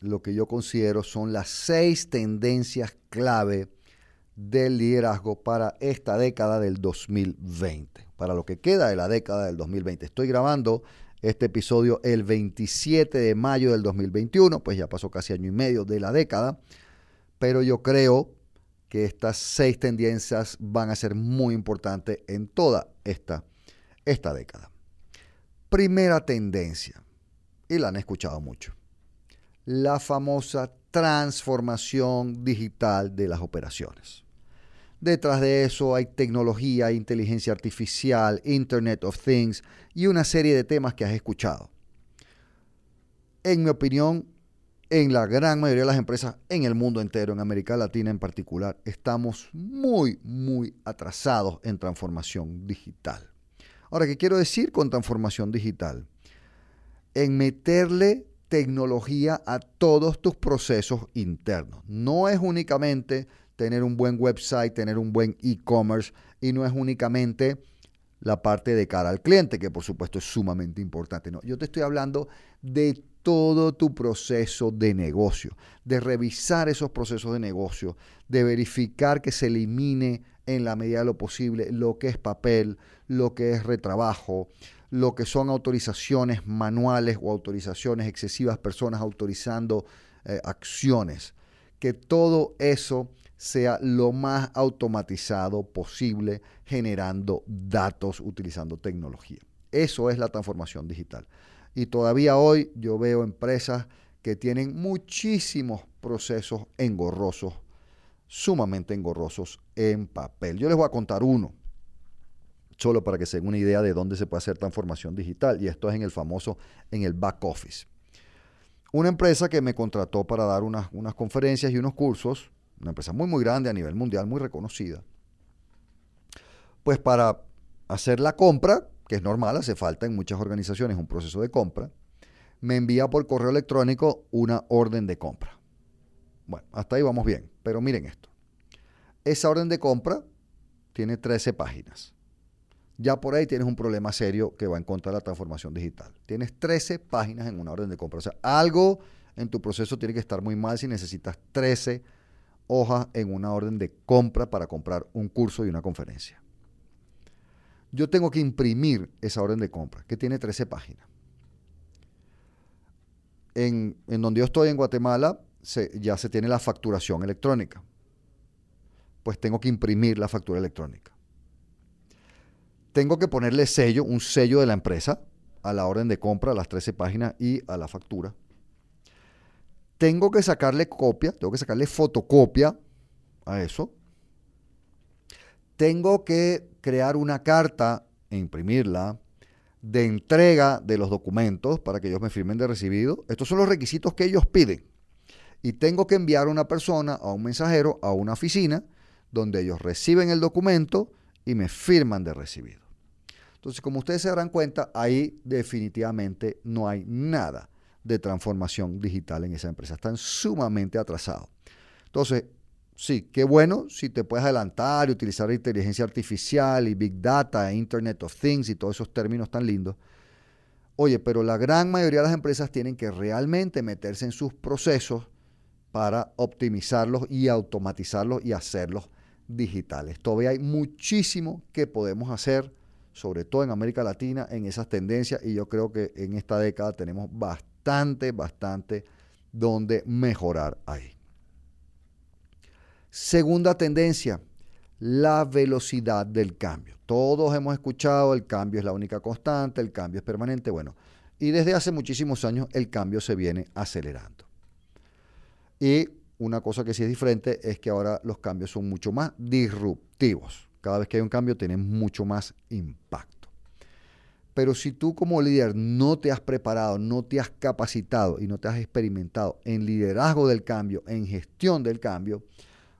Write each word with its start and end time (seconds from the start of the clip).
lo 0.00 0.22
que 0.22 0.34
yo 0.34 0.46
considero 0.46 1.02
son 1.02 1.32
las 1.32 1.48
seis 1.48 2.10
tendencias 2.10 2.96
clave 3.08 3.68
del 4.36 4.76
liderazgo 4.76 5.42
para 5.42 5.76
esta 5.80 6.18
década 6.18 6.60
del 6.60 6.80
2020, 6.80 8.06
para 8.16 8.34
lo 8.34 8.44
que 8.44 8.60
queda 8.60 8.88
de 8.88 8.96
la 8.96 9.08
década 9.08 9.46
del 9.46 9.56
2020. 9.56 10.04
Estoy 10.04 10.28
grabando 10.28 10.82
este 11.22 11.46
episodio 11.46 12.00
el 12.04 12.22
27 12.22 13.18
de 13.18 13.34
mayo 13.34 13.72
del 13.72 13.82
2021, 13.82 14.62
pues 14.62 14.76
ya 14.76 14.88
pasó 14.88 15.10
casi 15.10 15.32
año 15.32 15.48
y 15.48 15.52
medio 15.52 15.84
de 15.84 16.00
la 16.00 16.12
década, 16.12 16.60
pero 17.38 17.62
yo 17.62 17.82
creo 17.82 18.30
que 18.88 19.04
estas 19.04 19.38
seis 19.38 19.78
tendencias 19.78 20.56
van 20.60 20.90
a 20.90 20.96
ser 20.96 21.14
muy 21.14 21.54
importantes 21.54 22.20
en 22.28 22.46
toda 22.46 22.88
esta, 23.04 23.44
esta 24.04 24.34
década. 24.34 24.70
Primera 25.70 26.24
tendencia, 26.24 27.02
y 27.68 27.78
la 27.78 27.88
han 27.88 27.96
escuchado 27.96 28.40
mucho, 28.40 28.76
la 29.66 30.00
famosa 30.00 30.72
transformación 30.90 32.44
digital 32.44 33.14
de 33.14 33.28
las 33.28 33.40
operaciones. 33.40 34.24
Detrás 35.00 35.40
de 35.40 35.64
eso 35.64 35.94
hay 35.94 36.06
tecnología, 36.06 36.90
inteligencia 36.92 37.52
artificial, 37.52 38.40
Internet 38.44 39.04
of 39.04 39.18
Things 39.18 39.62
y 39.92 40.06
una 40.06 40.24
serie 40.24 40.54
de 40.54 40.64
temas 40.64 40.94
que 40.94 41.04
has 41.04 41.12
escuchado. 41.12 41.68
En 43.42 43.62
mi 43.62 43.68
opinión, 43.68 44.26
en 44.88 45.12
la 45.12 45.26
gran 45.26 45.60
mayoría 45.60 45.82
de 45.82 45.88
las 45.88 45.98
empresas 45.98 46.36
en 46.48 46.64
el 46.64 46.74
mundo 46.74 47.00
entero, 47.00 47.32
en 47.32 47.40
América 47.40 47.76
Latina 47.76 48.10
en 48.10 48.18
particular, 48.18 48.78
estamos 48.84 49.50
muy, 49.52 50.18
muy 50.22 50.74
atrasados 50.84 51.58
en 51.64 51.78
transformación 51.78 52.66
digital. 52.66 53.30
Ahora, 53.90 54.06
¿qué 54.06 54.16
quiero 54.16 54.38
decir 54.38 54.72
con 54.72 54.90
transformación 54.90 55.50
digital? 55.50 56.06
En 57.14 57.36
meterle 57.36 58.26
tecnología 58.48 59.42
a 59.46 59.58
todos 59.58 60.20
tus 60.20 60.34
procesos 60.34 61.06
internos. 61.14 61.82
No 61.86 62.28
es 62.28 62.38
únicamente 62.40 63.26
tener 63.56 63.82
un 63.82 63.96
buen 63.96 64.16
website, 64.18 64.74
tener 64.74 64.98
un 64.98 65.12
buen 65.12 65.36
e-commerce 65.42 66.12
y 66.40 66.52
no 66.52 66.64
es 66.64 66.72
únicamente 66.72 67.58
la 68.20 68.42
parte 68.42 68.74
de 68.74 68.86
cara 68.86 69.10
al 69.10 69.20
cliente, 69.20 69.58
que 69.58 69.70
por 69.70 69.82
supuesto 69.82 70.18
es 70.18 70.24
sumamente 70.24 70.80
importante. 70.80 71.30
No, 71.30 71.40
yo 71.42 71.58
te 71.58 71.66
estoy 71.66 71.82
hablando 71.82 72.28
de 72.62 73.02
todo 73.22 73.74
tu 73.74 73.94
proceso 73.94 74.70
de 74.70 74.94
negocio, 74.94 75.56
de 75.84 76.00
revisar 76.00 76.68
esos 76.68 76.90
procesos 76.90 77.32
de 77.32 77.40
negocio, 77.40 77.96
de 78.28 78.44
verificar 78.44 79.20
que 79.20 79.32
se 79.32 79.46
elimine 79.46 80.22
en 80.46 80.64
la 80.64 80.76
medida 80.76 81.00
de 81.00 81.06
lo 81.06 81.18
posible 81.18 81.72
lo 81.72 81.98
que 81.98 82.08
es 82.08 82.18
papel, 82.18 82.78
lo 83.08 83.34
que 83.34 83.50
es 83.50 83.64
retrabajo, 83.64 84.48
lo 84.90 85.14
que 85.14 85.24
son 85.24 85.50
autorizaciones 85.50 86.46
manuales 86.46 87.18
o 87.20 87.30
autorizaciones 87.30 88.06
excesivas, 88.06 88.58
personas 88.58 89.00
autorizando 89.00 89.84
eh, 90.24 90.40
acciones. 90.44 91.34
Que 91.78 91.92
todo 91.92 92.54
eso 92.58 93.10
sea 93.36 93.78
lo 93.82 94.12
más 94.12 94.50
automatizado 94.54 95.62
posible, 95.62 96.40
generando 96.64 97.42
datos, 97.46 98.20
utilizando 98.20 98.78
tecnología. 98.78 99.40
Eso 99.70 100.10
es 100.10 100.18
la 100.18 100.28
transformación 100.28 100.88
digital. 100.88 101.26
Y 101.74 101.86
todavía 101.86 102.38
hoy 102.38 102.72
yo 102.74 102.98
veo 102.98 103.22
empresas 103.22 103.86
que 104.22 104.36
tienen 104.36 104.74
muchísimos 104.74 105.82
procesos 106.00 106.62
engorrosos, 106.78 107.54
sumamente 108.26 108.94
engorrosos 108.94 109.60
en 109.74 110.06
papel. 110.06 110.56
Yo 110.56 110.68
les 110.68 110.76
voy 110.76 110.86
a 110.86 110.90
contar 110.90 111.22
uno, 111.22 111.52
solo 112.76 113.02
para 113.04 113.18
que 113.18 113.26
se 113.26 113.38
den 113.38 113.48
una 113.48 113.58
idea 113.58 113.82
de 113.82 113.92
dónde 113.92 114.16
se 114.16 114.26
puede 114.26 114.38
hacer 114.38 114.58
transformación 114.58 115.14
digital. 115.14 115.62
Y 115.62 115.68
esto 115.68 115.88
es 115.88 115.94
en 115.94 116.02
el 116.02 116.10
famoso, 116.10 116.58
en 116.90 117.02
el 117.02 117.12
back 117.12 117.42
office. 117.44 117.86
Una 118.92 119.08
empresa 119.08 119.48
que 119.48 119.60
me 119.60 119.74
contrató 119.74 120.24
para 120.24 120.44
dar 120.44 120.62
unas, 120.62 120.88
unas 120.92 121.14
conferencias 121.14 121.72
y 121.72 121.78
unos 121.78 121.94
cursos 121.94 122.50
una 122.80 122.90
empresa 122.90 123.12
muy, 123.12 123.26
muy 123.26 123.42
grande 123.42 123.70
a 123.70 123.72
nivel 123.72 123.94
mundial, 123.94 124.26
muy 124.26 124.40
reconocida. 124.40 125.02
Pues 126.82 126.98
para 126.98 127.42
hacer 127.88 128.20
la 128.20 128.36
compra, 128.36 128.88
que 129.08 129.16
es 129.16 129.22
normal, 129.22 129.56
hace 129.56 129.74
falta 129.74 130.06
en 130.06 130.14
muchas 130.14 130.40
organizaciones 130.40 130.96
un 130.96 131.06
proceso 131.06 131.40
de 131.40 131.50
compra, 131.50 131.90
me 132.60 132.76
envía 132.76 133.08
por 133.08 133.26
correo 133.26 133.50
electrónico 133.50 134.24
una 134.30 134.64
orden 134.68 135.06
de 135.06 135.18
compra. 135.18 135.58
Bueno, 136.46 136.66
hasta 136.72 136.96
ahí 136.96 137.02
vamos 137.02 137.24
bien, 137.24 137.50
pero 137.62 137.80
miren 137.80 138.06
esto. 138.06 138.28
Esa 139.24 139.50
orden 139.50 139.68
de 139.68 139.78
compra 139.78 140.22
tiene 140.92 141.16
13 141.16 141.52
páginas. 141.52 142.14
Ya 142.98 143.20
por 143.20 143.34
ahí 143.34 143.46
tienes 143.46 143.66
un 143.66 143.76
problema 143.76 144.12
serio 144.12 144.56
que 144.56 144.66
va 144.66 144.78
en 144.78 144.84
contra 144.84 145.12
de 145.12 145.18
la 145.18 145.20
transformación 145.20 145.74
digital. 145.74 146.12
Tienes 146.24 146.58
13 146.58 146.98
páginas 146.98 147.46
en 147.46 147.60
una 147.60 147.72
orden 147.72 147.90
de 147.90 147.96
compra. 147.96 148.18
O 148.18 148.22
sea, 148.22 148.34
algo 148.42 149.00
en 149.36 149.48
tu 149.48 149.60
proceso 149.60 149.98
tiene 149.98 150.14
que 150.14 150.20
estar 150.20 150.40
muy 150.40 150.56
mal 150.56 150.78
si 150.78 150.88
necesitas 150.88 151.38
13 151.52 152.02
hoja 152.66 153.08
en 153.12 153.32
una 153.32 153.52
orden 153.52 153.78
de 153.78 153.92
compra 154.06 154.50
para 154.50 154.66
comprar 154.66 155.06
un 155.12 155.28
curso 155.28 155.64
y 155.64 155.68
una 155.68 155.82
conferencia. 155.82 156.40
Yo 157.92 158.10
tengo 158.10 158.30
que 158.30 158.40
imprimir 158.40 159.10
esa 159.20 159.42
orden 159.42 159.58
de 159.58 159.70
compra, 159.70 160.04
que 160.06 160.16
tiene 160.16 160.38
13 160.38 160.66
páginas. 160.66 161.06
En, 163.54 163.96
donde 164.06 164.40
yo 164.40 164.44
estoy 164.44 164.68
en 164.68 164.76
Guatemala, 164.76 165.40
ya 165.94 166.16
se 166.16 166.28
tiene 166.28 166.48
la 166.48 166.58
facturación 166.58 167.22
electrónica. 167.22 167.82
Pues 169.22 169.38
tengo 169.38 169.60
que 169.60 169.68
imprimir 169.68 170.18
la 170.18 170.28
factura 170.28 170.58
electrónica. 170.58 171.15
Tengo 172.96 173.18
que 173.18 173.28
ponerle 173.28 173.66
sello, 173.66 174.04
un 174.04 174.20
sello 174.20 174.60
de 174.60 174.66
la 174.66 174.72
empresa, 174.72 175.20
a 175.62 175.72
la 175.72 175.86
orden 175.86 176.08
de 176.08 176.18
compra, 176.18 176.52
a 176.52 176.54
las 176.54 176.68
13 176.68 176.94
páginas 176.94 177.34
y 177.38 177.60
a 177.70 177.76
la 177.76 177.88
factura 177.88 178.34
tengo 179.98 180.30
que 180.30 180.42
sacarle 180.42 180.88
copia, 180.88 181.32
tengo 181.32 181.50
que 181.50 181.58
sacarle 181.58 181.86
fotocopia 181.86 182.78
a 183.44 183.62
eso. 183.62 183.92
Tengo 185.76 186.24
que 186.24 186.68
crear 186.80 187.16
una 187.16 187.42
carta 187.42 188.06
e 188.30 188.36
imprimirla 188.36 189.18
de 189.82 190.04
entrega 190.04 190.80
de 190.80 190.98
los 190.98 191.10
documentos 191.10 191.80
para 191.80 192.00
que 192.00 192.08
ellos 192.08 192.20
me 192.20 192.30
firmen 192.30 192.58
de 192.58 192.66
recibido. 192.66 193.24
Estos 193.28 193.48
son 193.48 193.58
los 193.58 193.68
requisitos 193.68 194.14
que 194.14 194.24
ellos 194.24 194.46
piden. 194.46 194.84
Y 195.62 195.74
tengo 195.74 196.06
que 196.06 196.14
enviar 196.14 196.46
a 196.46 196.50
una 196.50 196.68
persona, 196.68 197.14
a 197.14 197.32
un 197.32 197.42
mensajero, 197.42 197.98
a 198.02 198.12
una 198.12 198.34
oficina, 198.34 198.84
donde 199.32 199.62
ellos 199.62 199.80
reciben 199.80 200.30
el 200.30 200.40
documento 200.40 201.10
y 201.44 201.54
me 201.54 201.68
firman 201.68 202.24
de 202.24 202.34
recibido. 202.34 202.85
Entonces, 203.56 203.80
como 203.80 203.98
ustedes 203.98 204.22
se 204.22 204.28
darán 204.28 204.48
cuenta, 204.48 204.90
ahí 204.94 205.40
definitivamente 205.44 206.60
no 206.64 206.88
hay 206.88 207.04
nada 207.06 207.68
de 208.04 208.18
transformación 208.18 209.00
digital 209.00 209.44
en 209.44 209.54
esa 209.54 209.68
empresa. 209.68 209.94
Están 209.94 210.16
sumamente 210.16 210.98
atrasados. 210.98 211.48
Entonces, 212.06 212.44
sí, 212.94 213.28
qué 213.32 213.44
bueno 213.44 213.86
si 213.88 214.08
te 214.08 214.24
puedes 214.24 214.44
adelantar 214.44 215.08
y 215.08 215.12
utilizar 215.12 215.50
inteligencia 215.50 216.04
artificial 216.04 216.86
y 216.86 216.94
big 216.94 217.20
data, 217.20 217.72
Internet 217.72 218.22
of 218.22 218.34
Things 218.36 218.68
y 218.68 218.76
todos 218.76 218.96
esos 218.96 219.12
términos 219.12 219.50
tan 219.50 219.66
lindos. 219.66 219.96
Oye, 220.94 221.18
pero 221.18 221.42
la 221.42 221.58
gran 221.58 221.90
mayoría 221.90 222.20
de 222.20 222.26
las 222.26 222.34
empresas 222.34 222.70
tienen 222.70 222.96
que 222.96 223.10
realmente 223.10 223.82
meterse 223.82 224.24
en 224.24 224.32
sus 224.32 224.54
procesos 224.54 225.28
para 225.92 226.32
optimizarlos 226.36 227.26
y 227.28 227.48
automatizarlos 227.48 228.44
y 228.44 228.52
hacerlos 228.52 229.10
digitales. 229.48 230.20
Todavía 230.20 230.50
hay 230.50 230.58
muchísimo 230.58 231.62
que 231.72 231.86
podemos 231.86 232.30
hacer, 232.30 232.72
sobre 233.16 233.44
todo 233.44 233.64
en 233.64 233.70
América 233.70 234.04
Latina, 234.04 234.46
en 234.50 234.66
esas 234.66 234.88
tendencias 234.88 235.42
y 235.42 235.54
yo 235.54 235.68
creo 235.68 235.90
que 235.90 236.12
en 236.14 236.34
esta 236.34 236.58
década 236.58 236.92
tenemos 236.92 237.28
bastante 237.32 237.66
bastante, 238.32 239.04
donde 239.52 240.02
mejorar 240.06 240.76
ahí. 240.86 241.12
Segunda 243.10 243.76
tendencia, 243.76 244.40
la 244.98 245.44
velocidad 245.44 246.26
del 246.26 246.56
cambio. 246.56 246.96
Todos 247.06 247.54
hemos 247.54 247.72
escuchado, 247.72 248.34
el 248.34 248.46
cambio 248.46 248.80
es 248.80 248.84
la 248.84 248.92
única 248.92 249.20
constante, 249.20 249.80
el 249.80 249.92
cambio 249.92 250.18
es 250.18 250.24
permanente. 250.24 250.70
Bueno, 250.70 250.94
y 251.38 251.50
desde 251.50 251.74
hace 251.74 251.92
muchísimos 251.92 252.44
años 252.44 252.66
el 252.72 252.90
cambio 252.90 253.20
se 253.20 253.34
viene 253.34 253.66
acelerando. 253.74 254.44
Y 255.78 256.08
una 256.38 256.60
cosa 256.60 256.84
que 256.84 256.92
sí 256.92 257.04
es 257.04 257.08
diferente 257.08 257.60
es 257.62 257.78
que 257.78 257.90
ahora 257.90 258.20
los 258.24 258.38
cambios 258.38 258.70
son 258.70 258.88
mucho 258.88 259.12
más 259.12 259.32
disruptivos. 259.38 260.68
Cada 260.86 260.98
vez 260.98 261.08
que 261.08 261.16
hay 261.16 261.20
un 261.20 261.28
cambio 261.28 261.56
tiene 261.56 261.76
mucho 261.76 262.24
más 262.24 262.54
impacto. 262.68 263.48
Pero 264.54 264.72
si 264.72 264.92
tú 264.92 265.16
como 265.16 265.42
líder 265.42 265.74
no 265.74 266.16
te 266.16 266.30
has 266.30 266.38
preparado, 266.38 266.96
no 266.96 267.24
te 267.24 267.40
has 267.40 267.50
capacitado 267.50 268.40
y 268.40 268.46
no 268.46 268.58
te 268.58 268.68
has 268.68 268.76
experimentado 268.76 269.58
en 269.64 269.84
liderazgo 269.84 270.46
del 270.46 270.62
cambio, 270.62 271.02
en 271.08 271.26
gestión 271.26 271.82
del 271.82 271.98
cambio, 271.98 272.44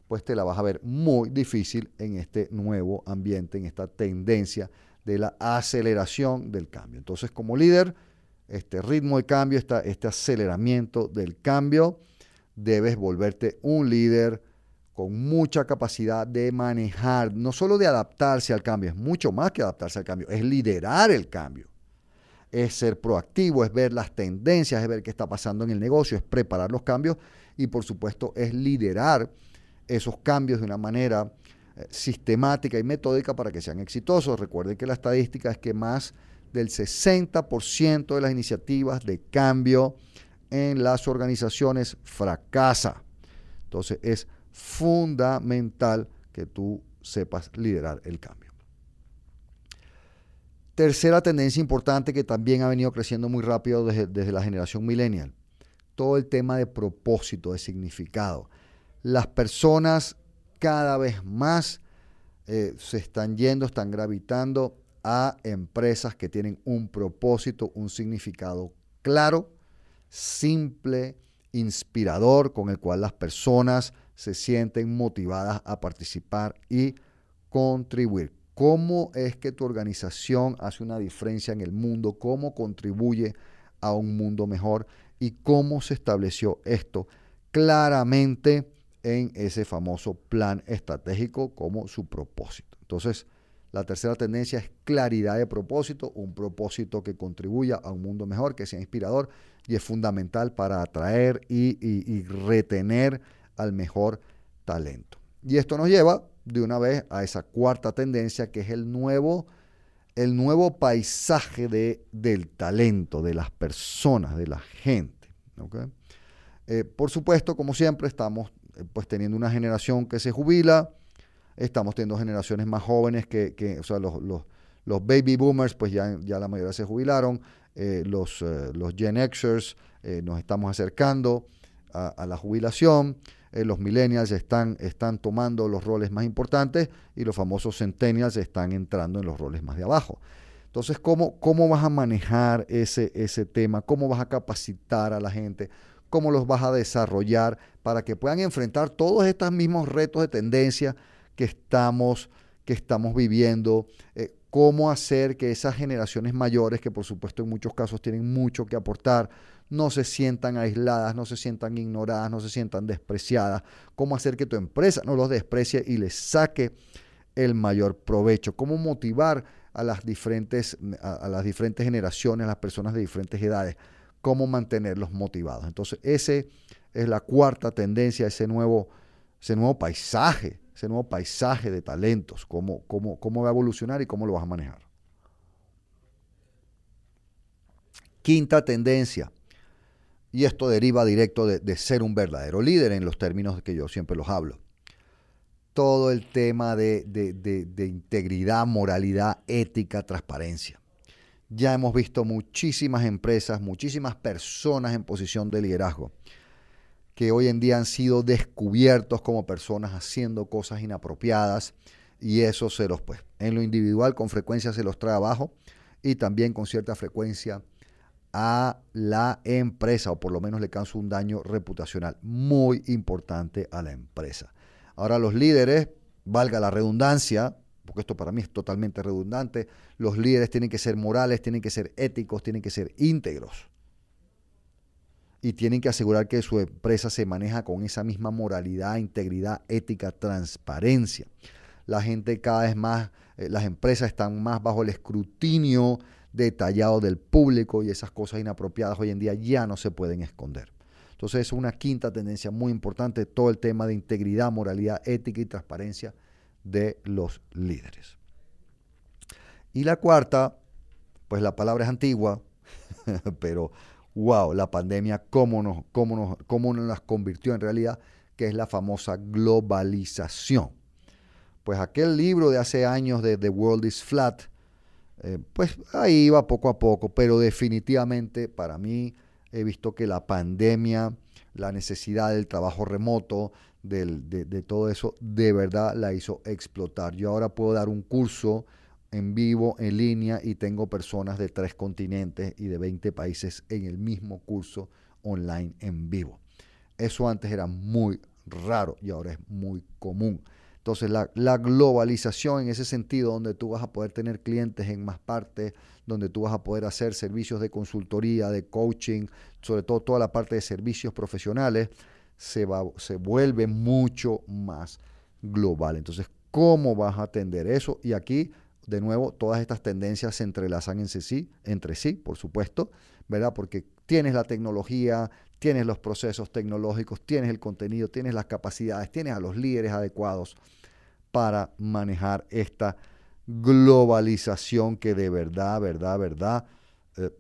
pues 0.09 0.25
te 0.25 0.35
la 0.35 0.43
vas 0.43 0.59
a 0.59 0.63
ver 0.63 0.81
muy 0.83 1.31
difícil 1.31 1.89
en 1.99 2.17
este 2.17 2.49
nuevo 2.51 3.05
ambiente, 3.07 3.57
en 3.57 3.67
esta 3.67 3.87
tendencia 3.87 4.69
de 5.05 5.19
la 5.21 5.37
aceleración 5.39 6.51
del 6.51 6.69
cambio. 6.69 6.99
Entonces, 6.99 7.31
como 7.31 7.57
líder, 7.57 7.95
este 8.49 8.83
ritmo 8.83 9.17
de 9.17 9.27
cambio, 9.27 9.61
este 9.61 10.09
aceleramiento 10.09 11.07
del 11.07 11.41
cambio, 11.41 12.01
debes 12.57 12.97
volverte 12.97 13.61
un 13.63 13.89
líder 13.89 14.43
con 14.97 15.29
mucha 15.29 15.67
capacidad 15.67 16.27
de 16.27 16.51
manejar, 16.51 17.31
no 17.35 17.53
solo 17.53 17.77
de 17.77 17.87
adaptarse 17.87 18.55
al 18.55 18.63
cambio, 18.63 18.89
es 18.89 18.97
mucho 18.97 19.31
más 19.31 19.53
que 19.53 19.61
adaptarse 19.61 19.99
al 19.99 20.07
cambio, 20.07 20.27
es 20.31 20.43
liderar 20.43 21.11
el 21.11 21.29
cambio, 21.29 21.69
es 22.51 22.73
ser 22.73 22.99
proactivo, 22.99 23.63
es 23.63 23.71
ver 23.71 23.93
las 23.93 24.17
tendencias, 24.17 24.81
es 24.81 24.89
ver 24.89 25.03
qué 25.03 25.11
está 25.11 25.29
pasando 25.29 25.65
en 25.65 25.71
el 25.71 25.79
negocio, 25.79 26.17
es 26.17 26.23
preparar 26.23 26.73
los 26.73 26.81
cambios 26.81 27.19
y 27.59 27.67
por 27.67 27.85
supuesto 27.85 28.33
es 28.35 28.55
liderar 28.55 29.31
esos 29.87 30.17
cambios 30.23 30.61
de 30.61 30.65
una 30.65 30.79
manera 30.79 31.31
eh, 31.77 31.87
sistemática 31.91 32.79
y 32.79 32.83
metódica 32.83 33.37
para 33.37 33.53
que 33.53 33.61
sean 33.61 33.81
exitosos. 33.81 34.41
Recuerden 34.41 34.79
que 34.79 34.87
la 34.87 34.95
estadística 34.95 35.51
es 35.51 35.59
que 35.59 35.75
más 35.75 36.15
del 36.55 36.69
60% 36.69 38.15
de 38.15 38.21
las 38.23 38.33
iniciativas 38.33 39.05
de 39.05 39.21
cambio 39.31 39.95
en 40.49 40.83
las 40.83 41.07
organizaciones 41.07 41.99
fracasa. 42.03 43.03
Entonces 43.65 43.99
es 44.01 44.27
fundamental 44.57 46.09
que 46.33 46.47
tú 46.47 46.83
sepas 47.03 47.51
liderar 47.57 48.01
el 48.05 48.19
cambio. 48.19 48.53
Tercera 50.75 51.21
tendencia 51.21 51.61
importante 51.61 52.15
que 52.15 52.25
también 52.25 52.63
ha 52.63 52.69
venido 52.69 52.91
creciendo 52.91 53.29
muy 53.29 53.43
rápido 53.43 53.85
desde, 53.85 54.07
desde 54.07 54.33
la 54.33 54.43
generación 54.43 54.87
millennial, 54.87 55.35
todo 55.95 56.17
el 56.17 56.27
tema 56.27 56.57
de 56.57 56.67
propósito, 56.67 57.53
de 57.53 57.59
significado. 57.59 58.49
Las 59.03 59.27
personas 59.27 60.17
cada 60.59 60.97
vez 60.97 61.23
más 61.23 61.83
eh, 62.47 62.75
se 62.79 62.97
están 62.97 63.37
yendo, 63.37 63.67
están 63.67 63.91
gravitando 63.91 64.75
a 65.05 65.37
empresas 65.45 66.17
que 66.17 66.31
tienen 66.31 66.59
un 66.65 66.89
propósito, 66.89 67.73
un 67.75 67.91
significado 67.91 68.73
claro, 69.03 69.51
simple, 70.09 71.19
inspirador, 71.53 72.55
con 72.55 72.71
el 72.71 72.79
cual 72.79 73.03
las 73.03 73.13
personas 73.13 73.93
se 74.17 74.35
sienten 74.35 74.97
motivadas 74.97 75.63
a 75.65 75.81
participar 75.81 76.57
y 76.69 76.97
contribuir. 77.49 78.33
¿Cómo 78.55 79.13
es 79.15 79.37
que 79.37 79.53
tu 79.53 79.65
organización 79.65 80.57
hace 80.59 80.83
una 80.83 80.99
diferencia 80.99 81.53
en 81.53 81.61
el 81.61 81.73
mundo? 81.73 82.19
¿Cómo 82.19 82.55
contribuye 82.55 83.35
a 83.81 83.93
un 83.93 84.17
mundo 84.17 84.49
mejor? 84.49 84.89
¿Y 85.21 85.31
cómo 85.43 85.81
se 85.81 85.95
estableció 85.95 86.61
esto 86.65 87.07
claramente 87.53 88.67
en 89.07 89.31
ese 89.35 89.65
famoso 89.65 90.15
plan 90.15 90.65
estratégico 90.67 91.55
como 91.55 91.87
su 91.87 92.07
propósito. 92.07 92.77
Entonces, 92.81 93.25
la 93.71 93.85
tercera 93.85 94.17
tendencia 94.17 94.59
es 94.59 94.71
claridad 94.83 95.39
de 95.39 95.47
propósito, 95.47 96.11
un 96.17 96.35
propósito 96.35 97.05
que 97.05 97.17
contribuya 97.17 97.77
a 97.77 97.93
un 97.93 98.03
mundo 98.03 98.27
mejor, 98.27 98.57
que 98.57 98.67
sea 98.67 98.81
inspirador 98.81 99.29
y 99.69 99.77
es 99.77 99.83
fundamental 99.85 100.55
para 100.55 100.83
atraer 100.83 101.41
y, 101.49 102.23
retener 102.25 103.21
al 103.57 103.73
mejor 103.73 104.21
talento. 104.65 105.19
Y 105.43 105.57
esto 105.59 105.77
nos 105.79 105.89
lleva 105.89 106.23
de 106.45 106.61
una 106.63 106.79
vez 106.79 107.05
a 107.11 107.25
esa 107.25 107.43
cuarta 107.43 107.93
tendencia 107.93 108.51
que 108.51 108.61
es 108.61 108.71
el 108.71 108.91
nuevo, 108.91 109.47
el 110.15 110.37
nuevo 110.37 110.79
paisaje 110.79 111.69
de, 111.69 112.05
del 112.13 112.49
talento, 112.49 113.23
de 113.23 113.35
las 113.35 113.51
personas, 113.51 114.37
de 114.37 114.47
la 114.47 114.59
gente. 114.59 115.29
Eh, 116.67 116.85
por 116.85 117.11
supuesto, 117.11 117.57
como 117.57 117.75
siempre, 117.75 118.09
estamos 118.09 118.53
eh, 118.77 118.85
pues 118.93 119.07
teniendo 119.07 119.37
una 119.37 119.51
generación 119.51 120.07
que 120.07 120.19
se 120.19 120.31
jubila, 120.31 120.91
estamos 121.57 121.95
teniendo 121.95 122.19
generaciones 122.19 122.67
más 122.67 122.83
jóvenes 122.83 123.27
que, 123.27 123.79
o 123.81 123.83
sea, 123.83 123.99
los, 123.99 124.43
baby 124.85 125.37
boomers, 125.37 125.75
pues 125.75 125.93
ya, 125.93 126.19
ya 126.23 126.39
la 126.39 126.49
mayoría 126.49 126.73
se 126.73 126.85
jubilaron, 126.85 127.41
eh, 127.75 128.03
los, 128.07 128.43
los 128.43 128.95
Gen 128.97 129.17
Xers 129.17 129.77
nos 130.23 130.39
estamos 130.39 130.71
acercando 130.71 131.47
a, 131.93 132.27
la 132.27 132.37
jubilación, 132.37 133.17
los 133.65 133.79
millennials 133.79 134.31
están, 134.33 134.77
están 134.81 135.19
tomando 135.19 135.69
los 135.69 135.85
roles 135.85 136.11
más 136.11 136.25
importantes 136.25 136.91
y 137.15 137.25
los 137.25 137.35
famosos 137.35 137.79
centennials 137.79 138.37
están 138.37 138.73
entrando 138.73 139.21
en 139.21 139.27
los 139.27 139.39
roles 139.39 139.63
más 139.63 139.77
de 139.77 139.85
abajo. 139.85 140.21
Entonces, 140.67 140.99
¿cómo, 140.99 141.41
cómo 141.41 141.69
vas 141.69 141.85
a 141.85 141.89
manejar 141.89 142.67
ese, 142.69 143.11
ese 143.15 143.47
tema? 143.47 143.81
¿Cómo 143.81 144.09
vas 144.09 144.21
a 144.21 144.29
capacitar 144.29 145.13
a 145.13 145.21
la 145.21 145.31
gente? 145.31 145.71
cómo 146.11 146.31
los 146.31 146.47
vas 146.47 146.63
a 146.63 146.73
desarrollar 146.73 147.59
para 147.83 148.03
que 148.03 148.17
puedan 148.17 148.41
enfrentar 148.41 148.91
todos 148.91 149.27
estos 149.27 149.53
mismos 149.53 149.89
retos 149.89 150.23
de 150.23 150.29
tendencia 150.29 150.97
que 151.35 151.45
estamos, 151.45 152.31
que 152.65 152.73
estamos 152.73 153.15
viviendo, 153.15 153.87
eh, 154.15 154.35
cómo 154.57 154.91
hacer 154.91 155.37
que 155.37 155.51
esas 155.51 155.75
generaciones 155.75 156.33
mayores, 156.33 156.81
que 156.81 156.91
por 156.91 157.05
supuesto 157.05 157.43
en 157.43 157.51
muchos 157.51 157.75
casos 157.75 158.01
tienen 158.01 158.33
mucho 158.33 158.65
que 158.65 158.75
aportar, 158.75 159.29
no 159.69 159.91
se 159.91 160.03
sientan 160.03 160.57
aisladas, 160.57 161.15
no 161.15 161.27
se 161.27 161.37
sientan 161.37 161.77
ignoradas, 161.77 162.31
no 162.31 162.41
se 162.41 162.49
sientan 162.49 162.87
despreciadas, 162.87 163.63
cómo 163.95 164.17
hacer 164.17 164.35
que 164.35 164.47
tu 164.47 164.57
empresa 164.57 165.03
no 165.05 165.15
los 165.15 165.29
desprecie 165.29 165.85
y 165.87 165.99
les 165.99 166.15
saque 166.15 166.73
el 167.35 167.55
mayor 167.55 167.99
provecho, 167.99 168.57
cómo 168.57 168.79
motivar 168.79 169.45
a 169.75 169.85
las 169.85 170.07
diferentes, 170.07 170.79
a 171.03 171.29
las 171.29 171.45
diferentes 171.45 171.85
generaciones, 171.85 172.47
a 172.47 172.49
las 172.49 172.57
personas 172.57 172.95
de 172.95 173.01
diferentes 173.01 173.43
edades 173.43 173.77
cómo 174.23 174.47
mantenerlos 174.47 175.13
motivados. 175.13 175.67
Entonces, 175.67 175.99
esa 176.03 176.33
es 176.95 177.09
la 177.09 177.21
cuarta 177.21 177.73
tendencia, 177.73 178.27
ese 178.27 178.47
nuevo, 178.47 178.89
ese 179.39 179.55
nuevo 179.55 179.79
paisaje, 179.79 180.59
ese 180.77 180.89
nuevo 180.89 181.09
paisaje 181.09 181.71
de 181.71 181.81
talentos, 181.81 182.45
cómo, 182.45 182.83
cómo, 182.87 183.19
cómo 183.19 183.43
va 183.43 183.49
a 183.49 183.53
evolucionar 183.53 184.03
y 184.03 184.07
cómo 184.07 184.27
lo 184.27 184.35
vas 184.35 184.43
a 184.43 184.47
manejar. 184.47 184.79
Quinta 188.21 188.63
tendencia, 188.63 189.33
y 190.33 190.45
esto 190.45 190.69
deriva 190.69 191.07
directo 191.07 191.47
de, 191.47 191.77
ser 191.77 192.03
un 192.03 192.15
verdadero 192.15 192.61
líder 192.61 192.93
en 192.93 193.07
los 193.07 193.17
términos 193.17 193.63
que 193.63 193.75
yo 193.75 193.89
siempre 193.89 194.19
los 194.19 194.29
hablo. 194.29 194.59
Todo 195.73 196.11
el 196.11 196.31
tema 196.31 196.77
de, 196.77 197.05
de 197.07 197.87
integridad, 197.87 198.67
moralidad, 198.67 199.39
ética, 199.47 200.03
transparencia. 200.03 200.79
Ya 201.49 201.73
hemos 201.73 201.95
visto 201.95 202.25
muchísimas 202.25 203.07
empresas, 203.07 203.63
muchísimas 203.63 204.15
personas 204.17 204.95
en 204.95 205.05
posición 205.05 205.51
de 205.51 205.63
liderazgo 205.63 206.13
que 207.17 207.33
hoy 207.33 207.49
en 207.49 207.61
día 207.61 207.79
han 207.79 207.87
sido 207.87 208.23
descubiertos 208.23 209.23
como 209.23 209.47
personas 209.47 209.93
haciendo 209.95 210.51
cosas 210.51 210.83
inapropiadas 210.83 211.73
y 212.21 212.43
eso 212.43 212.69
se 212.69 212.89
los, 212.89 213.01
pues, 213.01 213.25
en 213.39 213.55
lo 213.55 213.63
individual 213.63 214.15
con 214.15 214.29
frecuencia 214.29 214.75
se 214.75 214.85
los 214.85 214.99
trae 214.99 215.15
abajo 215.15 215.51
y 216.03 216.17
también 216.17 216.53
con 216.53 216.67
cierta 216.67 216.95
frecuencia 216.95 217.63
a 218.35 218.81
la 218.93 219.41
empresa 219.45 220.13
o 220.13 220.21
por 220.21 220.31
lo 220.31 220.43
menos 220.43 220.61
le 220.61 220.69
causa 220.69 220.99
un 220.99 221.09
daño 221.09 221.43
reputacional 221.43 222.19
muy 222.21 222.83
importante 222.87 223.67
a 223.71 223.81
la 223.81 223.93
empresa. 223.93 224.53
Ahora 224.95 225.19
los 225.19 225.33
líderes, 225.33 225.89
valga 226.27 226.61
la 226.61 226.71
redundancia, 226.71 227.57
porque 227.87 228.01
esto 228.01 228.15
para 228.15 228.31
mí 228.31 228.43
es 228.43 228.51
totalmente 228.51 229.03
redundante, 229.03 229.69
los 229.97 230.19
líderes 230.19 230.51
tienen 230.51 230.69
que 230.69 230.77
ser 230.77 230.97
morales, 230.97 231.41
tienen 231.41 231.63
que 231.63 231.71
ser 231.71 231.95
éticos, 231.97 232.43
tienen 232.43 232.61
que 232.61 232.69
ser 232.69 232.93
íntegros. 232.99 233.71
Y 235.43 235.53
tienen 235.53 235.81
que 235.81 235.89
asegurar 235.89 236.29
que 236.29 236.43
su 236.43 236.59
empresa 236.59 237.11
se 237.11 237.27
maneja 237.27 237.63
con 237.63 237.83
esa 237.83 238.03
misma 238.03 238.31
moralidad, 238.31 238.97
integridad, 238.97 239.63
ética, 239.69 240.13
transparencia. 240.13 241.27
La 241.85 242.03
gente 242.03 242.41
cada 242.41 242.63
vez 242.63 242.75
más, 242.75 243.11
eh, 243.37 243.49
las 243.49 243.65
empresas 243.65 244.09
están 244.09 244.43
más 244.43 244.63
bajo 244.63 244.83
el 244.83 244.89
escrutinio 244.89 245.99
detallado 246.33 247.01
del 247.01 247.17
público 247.17 247.83
y 247.83 247.91
esas 247.91 248.11
cosas 248.11 248.41
inapropiadas 248.41 248.99
hoy 248.99 249.11
en 249.11 249.19
día 249.19 249.35
ya 249.35 249.67
no 249.67 249.77
se 249.77 249.91
pueden 249.91 250.23
esconder. 250.23 250.73
Entonces 251.13 251.41
es 251.41 251.53
una 251.53 251.73
quinta 251.73 252.13
tendencia 252.13 252.51
muy 252.51 252.71
importante, 252.71 253.25
todo 253.25 253.49
el 253.49 253.59
tema 253.59 253.87
de 253.87 253.95
integridad, 253.95 254.53
moralidad, 254.53 255.01
ética 255.07 255.41
y 255.41 255.47
transparencia 255.47 256.15
de 256.63 256.99
los 257.05 257.41
líderes. 257.53 258.19
Y 259.73 259.85
la 259.85 259.97
cuarta, 259.97 260.59
pues 261.29 261.41
la 261.41 261.57
palabra 261.57 261.85
es 261.85 261.89
antigua, 261.89 262.43
pero 263.41 263.73
wow, 264.17 264.55
la 264.55 264.71
pandemia, 264.71 265.23
cómo 265.31 265.63
nos, 265.63 265.85
cómo, 265.93 266.17
nos, 266.17 266.37
cómo 266.47 266.75
nos 266.75 266.87
las 266.87 267.01
convirtió 267.01 267.55
en 267.55 267.61
realidad, 267.61 267.99
que 268.35 268.49
es 268.49 268.55
la 268.55 268.67
famosa 268.67 269.17
globalización. 269.17 270.71
Pues 271.63 271.79
aquel 271.79 272.17
libro 272.17 272.51
de 272.51 272.59
hace 272.59 272.87
años 272.87 273.23
de 273.23 273.37
The 273.37 273.51
World 273.51 273.85
is 273.85 274.03
Flat, 274.03 274.43
eh, 275.23 275.39
pues 275.53 275.77
ahí 275.93 276.27
iba 276.27 276.47
poco 276.47 276.69
a 276.69 276.79
poco, 276.79 277.11
pero 277.11 277.39
definitivamente 277.39 278.49
para 278.49 278.79
mí 278.79 279.15
he 279.53 279.65
visto 279.65 279.95
que 279.95 280.07
la 280.07 280.27
pandemia, 280.27 281.15
la 281.55 281.73
necesidad 281.73 282.31
del 282.31 282.47
trabajo 282.47 282.85
remoto, 282.85 283.53
de, 283.83 284.63
todo 284.67 284.91
eso, 284.91 285.17
de 285.21 285.53
verdad 285.53 285.95
la 285.95 286.13
hizo 286.13 286.41
explotar. 286.45 287.15
Yo 287.15 287.31
ahora 287.31 287.51
puedo 287.51 287.73
dar 287.73 287.89
un 287.89 288.03
curso 288.03 288.67
en 289.11 289.35
vivo, 289.35 289.77
en 289.79 289.97
línea, 289.97 290.41
y 290.43 290.57
tengo 290.57 290.89
personas 290.89 291.39
de 291.39 291.49
tres 291.49 291.75
continentes 291.75 292.55
y 292.59 292.67
de 292.67 292.79
20 292.79 293.13
países 293.13 293.65
en 293.69 293.85
el 293.85 293.99
mismo 293.99 294.41
curso 294.41 294.89
online 295.23 295.75
en 295.81 296.11
vivo. 296.11 296.41
Eso 296.99 297.29
antes 297.29 297.51
era 297.51 297.67
muy 297.67 298.21
raro 298.47 298.97
y 299.01 299.11
ahora 299.11 299.33
es 299.33 299.39
muy 299.49 299.83
común. 299.99 300.43
Entonces 300.79 301.11
la, 301.11 301.31
la, 301.35 301.59
globalización 301.59 302.63
en 302.63 302.69
ese 302.69 302.85
sentido, 302.85 303.33
donde 303.33 303.55
tú 303.55 303.71
vas 303.71 303.83
a 303.83 303.93
poder 303.93 304.13
tener 304.13 304.41
clientes 304.41 304.89
en 304.89 305.05
más 305.05 305.19
partes, 305.19 305.75
donde 306.07 306.29
tú 306.29 306.43
vas 306.43 306.53
a 306.53 306.63
poder 306.63 306.85
hacer 306.85 307.13
servicios 307.13 307.61
de 307.61 307.71
consultoría, 307.71 308.51
de 308.51 308.67
coaching, 308.67 309.27
sobre 309.61 309.83
todo 309.83 310.01
toda 310.01 310.21
la 310.21 310.31
parte 310.31 310.55
de 310.55 310.61
servicios 310.61 311.13
profesionales, 311.13 311.89
se, 312.37 312.65
va, 312.67 312.85
se 312.97 313.17
vuelve 313.17 313.67
mucho 313.67 314.43
más 314.47 315.01
global. 315.43 315.97
Entonces, 315.97 316.31
¿cómo 316.51 316.95
vas 316.95 317.19
a 317.19 317.25
atender 317.25 317.67
eso? 317.67 317.99
Y 318.03 318.13
aquí, 318.13 318.53
de 318.87 319.01
nuevo, 319.01 319.33
todas 319.33 319.61
estas 319.61 319.83
tendencias 319.83 320.37
se 320.37 320.45
entrelazan 320.45 321.01
entre 321.01 321.21
sí, 321.21 321.51
entre 321.65 321.95
sí, 321.97 322.15
por 322.15 322.37
supuesto, 322.37 322.91
¿verdad? 323.29 323.53
Porque 323.53 323.85
tienes 324.07 324.33
la 324.35 324.45
tecnología, 324.45 325.31
tienes 325.59 325.85
los 325.87 325.99
procesos 325.99 326.53
tecnológicos, 326.53 327.21
tienes 327.21 327.51
el 327.51 327.59
contenido, 327.59 328.09
tienes 328.09 328.33
las 328.33 328.47
capacidades, 328.47 329.11
tienes 329.11 329.35
a 329.35 329.41
los 329.41 329.57
líderes 329.57 329.93
adecuados 329.93 330.57
para 331.33 331.75
manejar 331.79 332.47
esta 332.49 332.97
globalización 333.47 334.97
que 334.97 335.15
de 335.15 335.31
verdad, 335.31 335.81
verdad, 335.81 336.19
verdad 336.19 336.65
eh, 337.17 337.31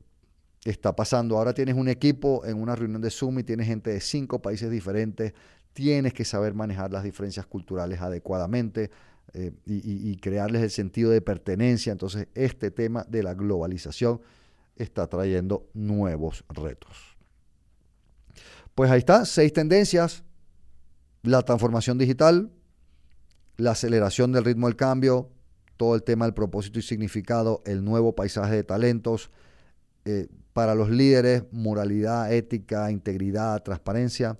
está 0.64 0.94
pasando. 0.96 1.38
Ahora 1.38 1.54
tienes 1.54 1.76
un 1.76 1.88
equipo 1.88 2.44
en 2.44 2.60
una 2.60 2.74
reunión 2.74 3.00
de 3.00 3.10
Zoom 3.10 3.38
y 3.38 3.44
tienes 3.44 3.68
gente 3.68 3.90
de 3.90 4.00
cinco 4.00 4.42
países 4.42 4.70
diferentes. 4.70 5.32
Tienes 5.72 6.12
que 6.12 6.24
saber 6.24 6.54
manejar 6.54 6.92
las 6.92 7.04
diferencias 7.04 7.46
culturales 7.46 8.00
adecuadamente 8.00 8.90
eh, 9.32 9.52
y, 9.66 10.16
crearles 10.16 10.62
el 10.62 10.70
sentido 10.70 11.10
de 11.10 11.20
pertenencia. 11.20 11.92
Entonces, 11.92 12.28
este 12.34 12.70
tema 12.70 13.04
de 13.08 13.22
la 13.22 13.34
globalización 13.34 14.20
está 14.76 15.06
trayendo 15.06 15.68
nuevos 15.74 16.44
retos. 16.48 17.16
Pues 18.74 18.90
ahí 18.90 18.98
está, 18.98 19.24
seis 19.24 19.52
tendencias. 19.52 20.22
La 21.22 21.42
transformación 21.42 21.98
digital, 21.98 22.50
la 23.56 23.72
aceleración 23.72 24.32
del 24.32 24.44
ritmo 24.44 24.68
del 24.68 24.76
cambio, 24.76 25.30
todo 25.76 25.94
el 25.94 26.02
tema 26.02 26.24
del 26.24 26.34
propósito 26.34 26.78
y 26.78 26.82
significado, 26.82 27.62
el 27.66 27.84
nuevo 27.84 28.14
paisaje 28.14 28.54
de 28.54 28.64
talentos, 28.64 29.30
eh, 30.04 30.28
para 30.52 30.74
los 30.74 30.88
líderes, 30.88 31.42
moralidad, 31.52 32.32
ética, 32.32 32.90
integridad, 32.90 33.62
transparencia 33.62 34.38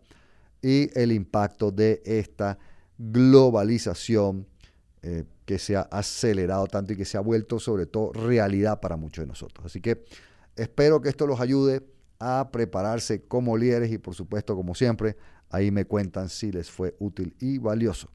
y 0.62 0.88
el 0.99 1.12
impacto 1.12 1.71
de 1.71 2.02
esta 2.07 2.59
globalización 2.97 4.47
eh, 5.09 5.23
que 5.45 5.61
se 5.61 5.77
ha 5.77 5.83
acelerado 5.83 6.67
tanto 6.67 6.93
y 6.93 6.97
que 6.97 7.05
se 7.05 7.17
ha 7.17 7.21
vuelto 7.21 7.61
sobre 7.61 7.87
todo 7.87 8.13
realidad 8.13 8.81
para 8.81 8.97
muchos 8.97 9.23
de 9.23 9.29
nosotros. 9.29 9.65
Así 9.65 9.81
que 9.81 10.05
espero 10.57 11.01
que 11.01 11.09
esto 11.09 11.29
los 11.29 11.41
ayude 11.41 11.87
a 12.19 12.49
prepararse 12.51 13.23
como 13.23 13.57
líderes 13.57 13.93
y 13.93 13.99
por 13.99 14.17
supuesto 14.17 14.57
como 14.57 14.75
siempre, 14.75 15.17
ahí 15.49 15.71
me 15.71 15.85
cuentan 15.85 16.29
si 16.29 16.51
les 16.51 16.73
fue 16.73 16.97
útil 16.99 17.37
y 17.39 17.59
valioso. 17.59 18.11